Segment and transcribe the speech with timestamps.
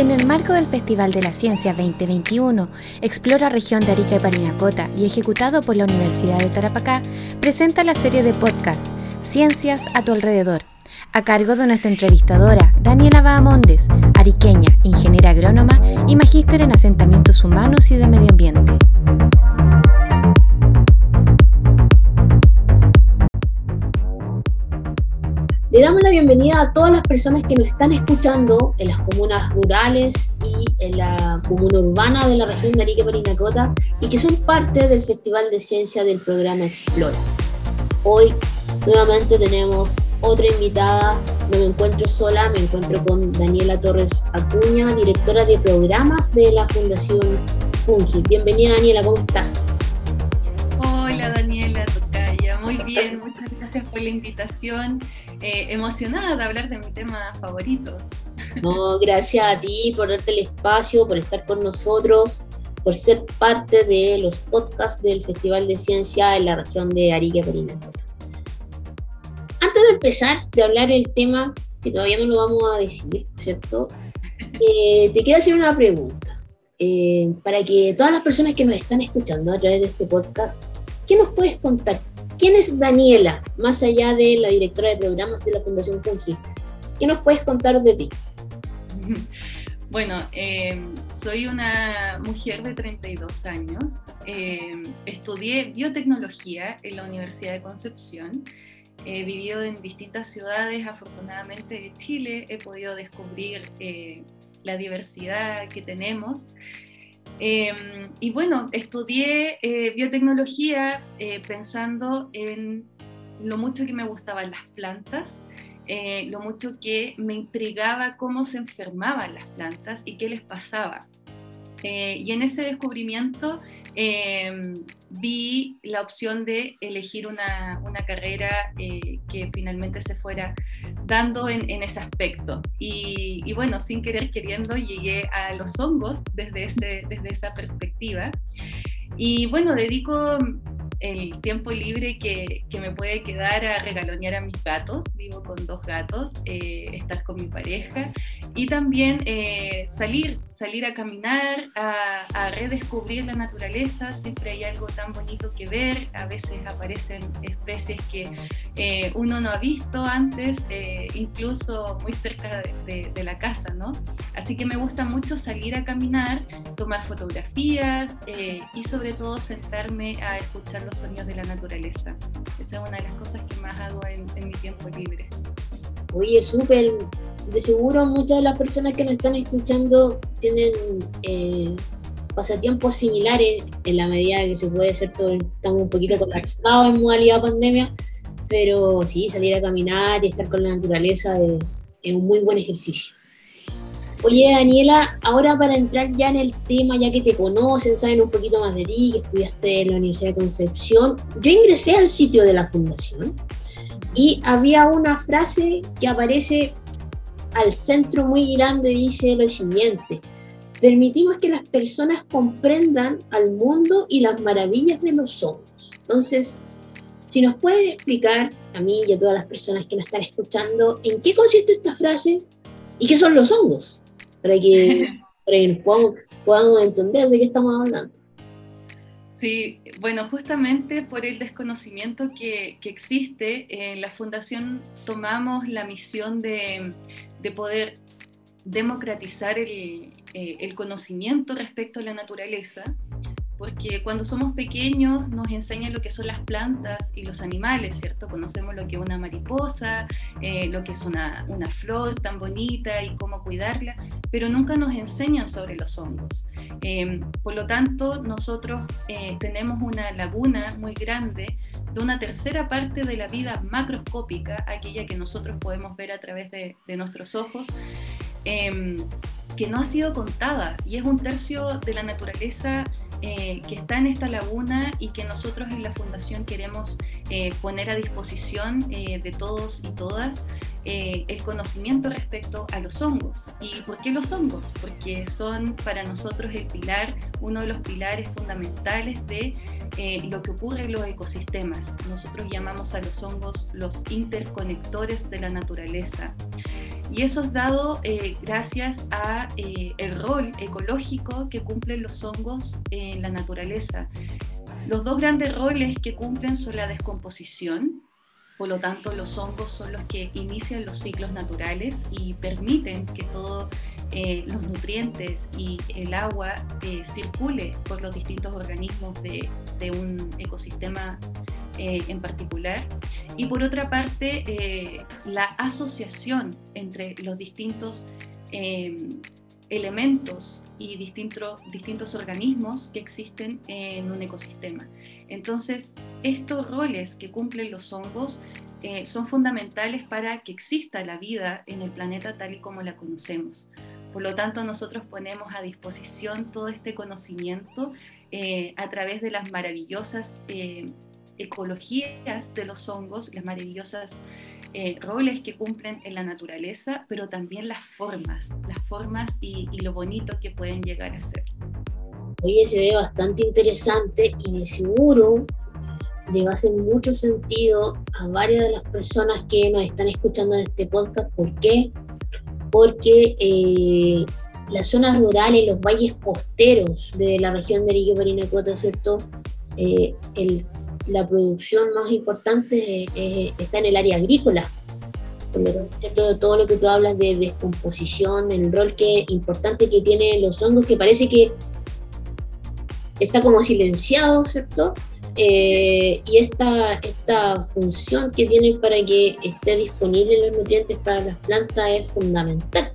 [0.00, 2.70] En el marco del Festival de la Ciencia 2021,
[3.02, 7.02] Explora Región de Arica y Parinacota y ejecutado por la Universidad de Tarapacá,
[7.42, 10.62] presenta la serie de podcast Ciencias a tu alrededor,
[11.12, 17.90] a cargo de nuestra entrevistadora Daniela Bahamondes, ariqueña, ingeniera agrónoma y magíster en asentamientos humanos
[17.90, 18.72] y de medio ambiente.
[25.72, 29.54] Le damos la bienvenida a todas las personas que nos están escuchando en las comunas
[29.54, 34.34] rurales y en la comuna urbana de la región de Arica Parinacota y que son
[34.38, 37.14] parte del Festival de Ciencia del programa Explora.
[38.02, 38.34] Hoy
[38.84, 41.16] nuevamente tenemos otra invitada,
[41.52, 46.66] no me encuentro sola, me encuentro con Daniela Torres Acuña, directora de programas de la
[46.66, 47.38] Fundación
[47.86, 48.22] Fungi.
[48.28, 49.66] Bienvenida Daniela, ¿cómo estás?
[50.80, 53.59] Hola Daniela Tocaya, muy bien, muchas gracias
[53.90, 54.98] por la invitación
[55.40, 57.96] eh, emocionada de hablar de mi tema favorito.
[58.62, 62.42] No, gracias a ti por darte el espacio, por estar con nosotros,
[62.82, 67.42] por ser parte de los podcasts del Festival de Ciencia en la región de Arica
[67.44, 68.00] Perinacota.
[69.60, 73.88] Antes de empezar de hablar el tema, que todavía no lo vamos a decir, ¿cierto?
[74.52, 76.42] Eh, te quiero hacer una pregunta.
[76.78, 80.54] Eh, para que todas las personas que nos están escuchando a través de este podcast,
[81.06, 82.00] ¿qué nos puedes contar?
[82.40, 86.38] ¿Quién es Daniela, más allá de la directora de programas de la Fundación Fungi?
[86.98, 88.08] ¿Qué nos puedes contar de ti?
[89.90, 90.80] Bueno, eh,
[91.12, 93.96] soy una mujer de 32 años.
[94.24, 98.44] Eh, estudié biotecnología en la Universidad de Concepción.
[99.04, 102.46] He vivido en distintas ciudades, afortunadamente de Chile.
[102.48, 104.22] He podido descubrir eh,
[104.62, 106.46] la diversidad que tenemos.
[107.40, 112.84] Em, y bueno, estudié eh, biotecnología eh, pensando en
[113.42, 115.38] lo mucho que me gustaban las plantas,
[115.86, 121.00] eh, lo mucho que me intrigaba cómo se enfermaban las plantas y qué les pasaba.
[121.82, 123.58] y en ese descubrimiento
[123.94, 124.74] em,
[125.08, 130.54] vi la opción de elegir una, una carrera que finalmente se fuera
[131.10, 132.62] dando en, ese aspecto.
[132.78, 138.30] Y, bueno, sin querer queriendo, llegué a los hongos desde, ese, desde esa perspectiva.
[139.16, 140.38] Y bueno, dedico
[141.00, 145.04] el tiempo libre que, que, me puede quedar a regalonear a mis gatos.
[145.16, 148.12] Vivo con dos gatos, eh, estar con mi pareja
[148.54, 154.12] y también eh, salir, salir a caminar, a, redescubrir la naturaleza.
[154.12, 156.08] Siempre hay algo tan bonito que ver.
[156.12, 158.30] A veces aparecen especies que
[158.76, 160.58] eh, uno no ha visto antes,
[161.14, 163.92] incluso muy cerca de, de, la casa, ¿no?
[164.34, 166.40] Así que me gusta mucho salir a caminar,
[166.76, 168.18] tomar fotografías
[168.74, 172.16] y sobre todo sentarme a escuchar los sonidos de la naturaleza.
[172.60, 175.28] Esa es una de las cosas que más hago en, mi tiempo libre.
[176.12, 176.92] Oye, súper.
[177.50, 180.72] De seguro muchas de las personas que nos están escuchando tienen
[181.22, 181.74] eh,
[182.34, 185.32] pasatiempos similares en la medida que se puede ser todo.
[185.32, 187.94] Estamos un poquito colapsados en modalidad pandemia,
[188.48, 191.36] pero sí, salir a caminar y estar con la naturaleza
[192.02, 193.16] es un muy buen ejercicio.
[194.22, 198.30] Oye, Daniela, ahora para entrar ya en el tema, ya que te conocen, saben un
[198.30, 202.42] poquito más de ti, que estudiaste en la Universidad de Concepción, yo ingresé al sitio
[202.42, 203.34] de la fundación
[204.14, 206.74] y había una frase que aparece
[207.54, 210.20] al centro muy grande, dice lo siguiente,
[210.82, 215.92] permitimos que las personas comprendan al mundo y las maravillas de los hongos.
[215.94, 216.60] Entonces,
[217.28, 221.00] si nos puedes explicar a mí y a todas las personas que nos están escuchando
[221.04, 222.42] en qué consiste esta frase
[222.98, 223.99] y qué son los hongos
[224.42, 225.20] para que,
[226.44, 228.14] podamos, entender de qué estamos hablando.
[229.38, 236.40] Sí, bueno, justamente por el desconocimiento que, que, existe, en la Fundación tomamos la misión
[236.40, 236.92] de,
[237.40, 237.94] de poder
[238.66, 242.84] democratizar el, eh, el, conocimiento respecto a la naturaleza
[243.60, 248.26] porque cuando somos pequeños nos enseñan lo que son las plantas y los animales, ¿cierto?
[248.26, 250.08] Conocemos lo que es una mariposa,
[250.40, 253.96] eh, lo que es una, una, flor tan bonita y cómo cuidarla,
[254.30, 256.46] pero nunca nos enseñan sobre los hongos.
[256.82, 261.58] Eh, por lo tanto, nosotros eh, tenemos una laguna muy grande
[261.92, 266.50] de una tercera parte de la vida macroscópica, aquella que nosotros podemos ver a través
[266.50, 267.66] de, de nuestros ojos
[269.56, 272.84] que no ha sido contada y es un tercio de la naturaleza
[273.22, 276.96] eh, que está en esta laguna y que nosotros en la Fundación queremos
[277.28, 280.42] eh, poner a disposición eh, de todos y todas
[280.82, 283.50] el conocimiento respecto a los hongos.
[283.60, 284.72] ¿Y por qué los hongos?
[284.80, 289.54] Porque son para nosotros el pilar, uno de los pilares fundamentales de
[290.30, 291.96] lo que ocurre en los ecosistemas.
[292.08, 296.34] Nosotros llamamos a los hongos los interconectores de la naturaleza.
[297.10, 302.78] Y eso es dado eh, gracias a eh, el rol ecológico que cumplen los hongos
[302.90, 304.08] en la naturaleza.
[304.86, 308.02] Los dos grandes roles que cumplen son la descomposición,
[308.56, 313.24] por lo tanto los hongos son los que inician los ciclos naturales y permiten que
[313.24, 313.68] todos
[314.12, 316.54] eh, los nutrientes y el agua
[317.02, 319.48] circule por los distintos organismos de,
[319.78, 321.18] de un ecosistema
[321.82, 322.86] eh, en particular,
[323.38, 328.04] y por otra parte eh, la asociación entre los distintos
[328.52, 328.98] eh,
[329.70, 334.86] elementos y distintos, distintos organismos que existen en un ecosistema.
[335.28, 338.42] Entonces, estos roles que cumplen los hongos
[339.04, 343.70] son fundamentales para que exista la vida en el planeta tal y como la conocemos.
[344.12, 347.94] Por lo tanto, nosotros ponemos a disposición todo este conocimiento
[348.76, 350.44] a través de las maravillosas
[351.40, 354.20] ecologías de los hongos, las maravillosas
[354.72, 359.92] eh, roles que cumplen en la naturaleza, pero también las formas, las formas y, lo
[359.92, 361.44] bonito que pueden llegar a ser.
[362.42, 365.44] Oye, se ve bastante interesante y de seguro
[366.32, 370.54] le va a hacer mucho sentido a varias de las personas que nos están escuchando
[370.54, 371.30] en este podcast.
[371.34, 371.90] ¿Por qué?
[372.70, 374.24] Porque eh,
[374.70, 379.18] las zonas rurales, los valles costeros de la región de Arica Parinacota, ¿cierto?
[379.76, 380.64] Eh, el
[381.06, 383.06] la producción más importante
[383.58, 384.68] está en el área agrícola.
[386.14, 390.62] Todo, todo lo que tú hablas de descomposición, el rol que importante que tienen los
[390.62, 391.52] hongos, que parece que
[393.18, 394.94] está como silenciado, ¿cierto?
[395.36, 401.36] Eh, y esta, esta función que tienen para que esté disponible los nutrientes para las
[401.38, 402.92] plantas es fundamental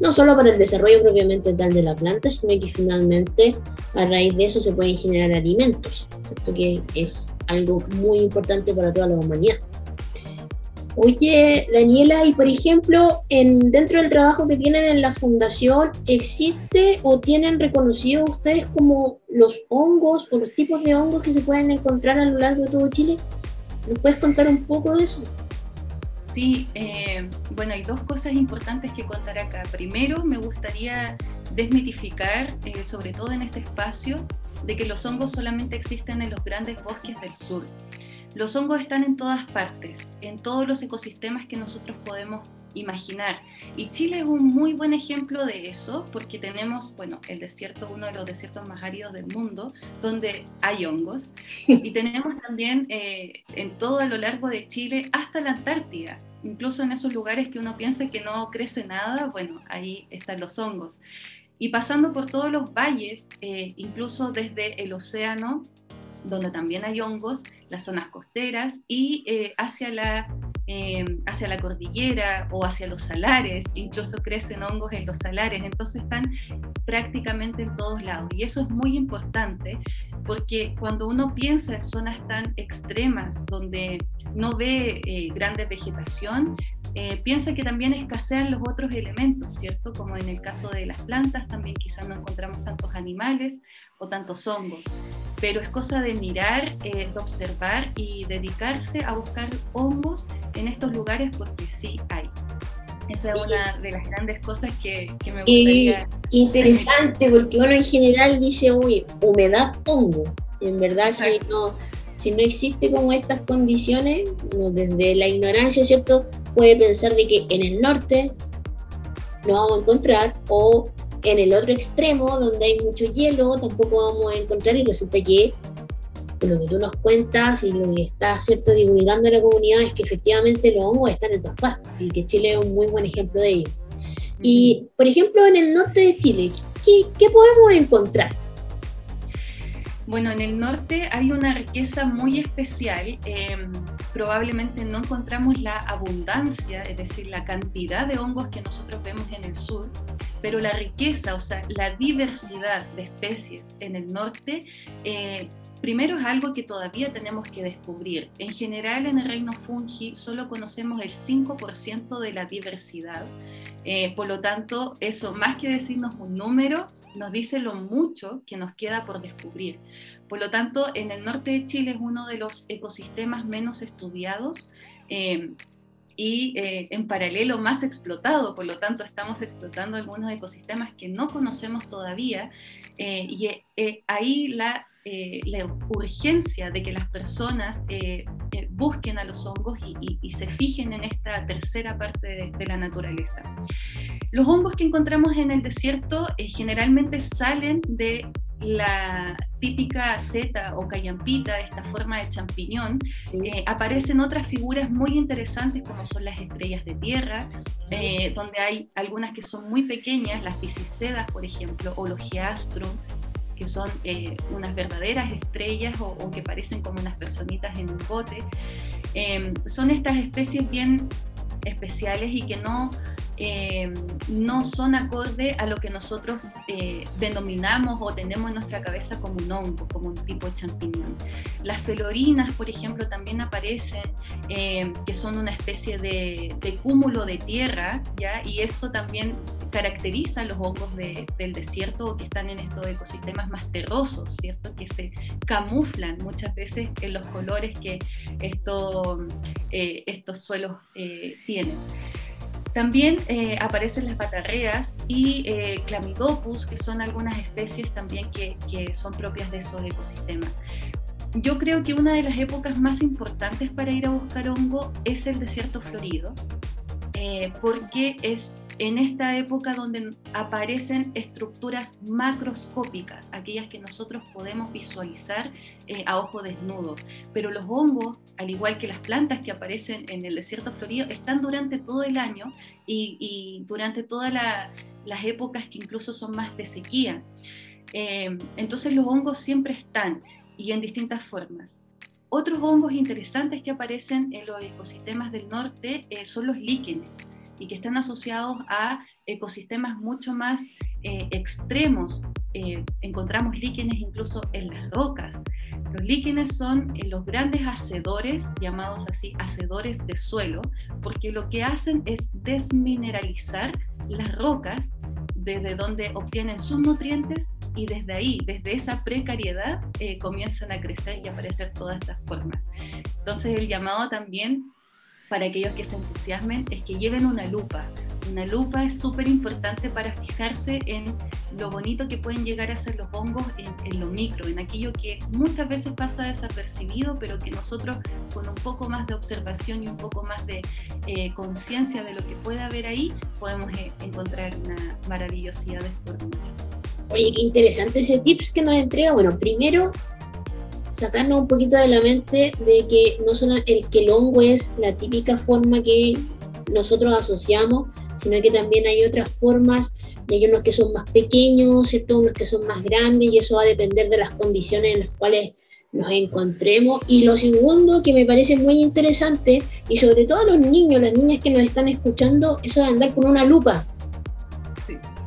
[0.00, 3.54] no solo para el desarrollo propiamente tal de la planta, sino que finalmente
[3.94, 6.54] a raíz de eso se pueden generar alimentos, ¿cierto?
[6.54, 9.56] que es algo muy importante para toda la humanidad.
[10.96, 16.98] Oye, Daniela, y por ejemplo, en, dentro del trabajo que tienen en la fundación, ¿existe
[17.02, 21.70] o tienen reconocido ustedes como los hongos o los tipos de hongos que se pueden
[21.70, 23.18] encontrar a lo largo de todo Chile?
[23.88, 25.22] ¿Nos puedes contar un poco de eso?
[26.32, 29.62] Sí, eh, bueno, hay dos cosas importantes que contar acá.
[29.72, 31.16] Primero, me gustaría
[31.54, 34.24] desmitificar, eh, sobre todo en este espacio,
[34.64, 37.64] de que los hongos solamente existen en los grandes bosques del sur.
[38.34, 43.36] Los hongos están en todas partes, en todos los ecosistemas que nosotros podemos imaginar.
[43.76, 48.06] Y Chile es un muy buen ejemplo de eso, porque tenemos, bueno, el desierto, uno
[48.06, 51.30] de los desiertos más áridos del mundo, donde hay hongos.
[51.66, 56.20] Y tenemos también eh, en todo a lo largo de Chile hasta la Antártida.
[56.44, 60.58] Incluso en esos lugares que uno piensa que no crece nada, bueno, ahí están los
[60.58, 61.00] hongos.
[61.58, 65.62] Y pasando por todos los valles, eh, incluso desde el océano
[66.24, 70.34] donde también hay hongos, las zonas costeras y eh, hacia, la,
[70.66, 76.02] eh, hacia la cordillera o hacia los salares, incluso crecen hongos en los salares, entonces
[76.02, 76.24] están
[76.84, 78.28] prácticamente en todos lados.
[78.34, 79.78] Y eso es muy importante
[80.24, 83.98] porque cuando uno piensa en zonas tan extremas donde
[84.34, 86.56] no ve eh, grande vegetación,
[86.94, 89.92] eh, piensa que también escasean los otros elementos, ¿cierto?
[89.92, 93.60] Como en el caso de las plantas, también quizás no encontramos tantos animales
[93.98, 94.82] o tantos hongos,
[95.40, 100.92] pero es cosa de mirar, eh, de observar y dedicarse a buscar hongos en estos
[100.92, 102.28] lugares porque sí hay.
[103.08, 106.08] Esa es una de las grandes cosas que, que me gustaría.
[106.30, 110.32] Qué interesante, porque uno en general dice, uy, humedad, hongo.
[110.60, 111.74] en verdad, si no,
[112.14, 114.28] si no existe como estas condiciones,
[114.72, 116.26] desde la ignorancia, ¿cierto?
[116.54, 118.32] puede pensar de que en el norte
[119.46, 120.90] no vamos a encontrar o
[121.22, 125.52] en el otro extremo donde hay mucho hielo tampoco vamos a encontrar y resulta que
[126.40, 129.92] lo que tú nos cuentas y lo que está cierto divulgando en la comunidad es
[129.92, 133.04] que efectivamente los hongos están en todas partes y que Chile es un muy buen
[133.04, 133.70] ejemplo de ello.
[134.40, 136.50] Y por ejemplo en el norte de Chile,
[136.82, 138.34] ¿qué, qué podemos encontrar?
[140.10, 143.16] Bueno, en el norte hay una riqueza muy especial.
[143.24, 143.70] Em,
[144.12, 149.44] probablemente no encontramos la abundancia, es decir, la cantidad de hongos que nosotros vemos en
[149.44, 149.88] el sur,
[150.42, 154.64] pero la riqueza, o sea, la diversidad de especies en el norte,
[155.04, 155.48] eh,
[155.80, 158.30] primero es algo que todavía tenemos que descubrir.
[158.40, 163.24] En general, en el reino fungi solo conocemos el 5% de la diversidad.
[163.84, 168.56] Eh, por lo tanto, eso, más que decirnos un número, nos dice lo mucho que
[168.56, 169.78] nos queda por descubrir.
[170.28, 174.70] Por lo tanto, en el norte de Chile es uno de los ecosistemas menos estudiados
[175.08, 175.50] eh,
[176.16, 178.54] y eh, en paralelo más explotado.
[178.54, 182.50] Por lo tanto, estamos explotando algunos ecosistemas que no conocemos todavía
[182.96, 183.48] eh, y
[184.06, 189.78] ahí la eh, la urgencia de que las personas eh, eh, busquen a los hongos
[190.02, 193.42] y, se fijen en esta tercera parte de, la naturaleza.
[194.30, 198.30] Los hongos que encontramos en el desierto generalmente salen de
[198.60, 202.98] la típica seta o cayampita, esta forma de champiñón,
[203.66, 207.48] aparecen otras figuras muy interesantes como son las estrellas de tierra,
[208.34, 212.90] donde hay algunas que son muy pequeñas, las piscicedas, por ejemplo, o los geastrum,
[213.60, 218.42] que son eh, unas verdaderas estrellas o, que parecen como unas personitas en un bote.
[219.12, 221.06] Em, son estas especies bien
[221.66, 222.88] especiales y que no,
[223.42, 223.94] em,
[224.28, 229.36] no son acorde a lo que nosotros eh, denominamos o tenemos en nuestra cabeza como
[229.36, 231.16] un hongo, como un tipo de champiñón.
[231.62, 234.02] Las felorinas, por ejemplo, también aparecen,
[234.50, 238.42] em, que son una especie de, cúmulo de tierra, ¿ya?
[238.44, 239.34] y eso también
[239.70, 244.74] caracteriza los hongos del desierto o que están en estos ecosistemas más terrosos, ¿cierto?
[244.74, 245.12] Que se
[245.46, 247.98] camuflan muchas veces en los colores que
[248.40, 249.26] esto,
[249.70, 251.76] eh, estos suelos eh, tienen.
[252.74, 255.44] También eh, aparecen las batarreas y
[255.86, 258.56] Clamidopus, que son algunas especies también que,
[258.92, 260.50] son propias de esos ecosistemas.
[261.34, 265.26] Yo creo que una de las épocas más importantes para ir a buscar hongo es
[265.26, 266.32] el desierto florido,
[267.60, 275.52] porque es en esta época donde aparecen estructuras macroscópicas, aquellas que nosotros podemos visualizar
[275.86, 276.96] eh, a ojo desnudo.
[277.34, 281.42] Pero los hongos, al igual que las plantas que aparecen en el desierto florido, están
[281.42, 282.50] durante todo el año
[282.86, 287.22] y, durante todas las épocas que incluso son más de sequía.
[287.92, 290.22] Eh, entonces los hongos siempre están
[290.56, 291.78] y en distintas formas.
[292.30, 297.18] Otros hongos interesantes que aparecen en los ecosistemas del norte eh, son los líquenes
[297.60, 300.60] y que están asociados a ecosistemas mucho más
[301.02, 302.22] eh, extremos.
[302.52, 305.40] Eh, encontramos líquenes incluso en las rocas.
[305.92, 310.60] Los líquenes son eh, los grandes hacedores, llamados así, hacedores de suelo,
[311.02, 313.72] porque lo que hacen es desmineralizar
[314.08, 314.92] las rocas
[315.34, 319.80] desde donde obtienen sus nutrientes y desde ahí, desde esa precariedad,
[320.20, 322.66] comienzan a crecer y aparecer todas estas formas.
[323.20, 324.70] Entonces el llamado también
[325.30, 327.86] para aquellos que se entusiasmen es que lleven una lupa.
[328.32, 331.04] Una lupa es súper importante para fijarse en
[331.56, 335.20] lo bonito que pueden llegar a ser los hongos en, lo micro, en aquello que
[335.30, 337.98] muchas veces pasa desapercibido, pero que nosotros
[338.34, 340.62] con un poco más de observación y un poco más de
[341.06, 346.52] eh, conciencia de lo que puede haber ahí, podemos eh, encontrar una maravillosidad de formas.
[347.10, 349.12] Oye, qué interesante ese tips que nos entrega.
[349.12, 349.92] Bueno, primero
[350.90, 354.72] sacarnos un poquito de la mente de que no solo el que el hongo es
[354.78, 356.18] la típica forma que
[356.72, 359.94] nosotros asociamos, sino que también hay otras formas,
[360.26, 362.18] de hay unos que son más pequeños, ¿cierto?
[362.18, 365.10] unos que son más grandes, y eso va a depender de las condiciones en las
[365.18, 365.52] cuales
[365.92, 367.00] nos encontremos.
[367.08, 371.12] Y lo segundo que me parece muy interesante, y sobre todo a los niños, las
[371.12, 373.86] niñas que nos están escuchando, eso de andar con una lupa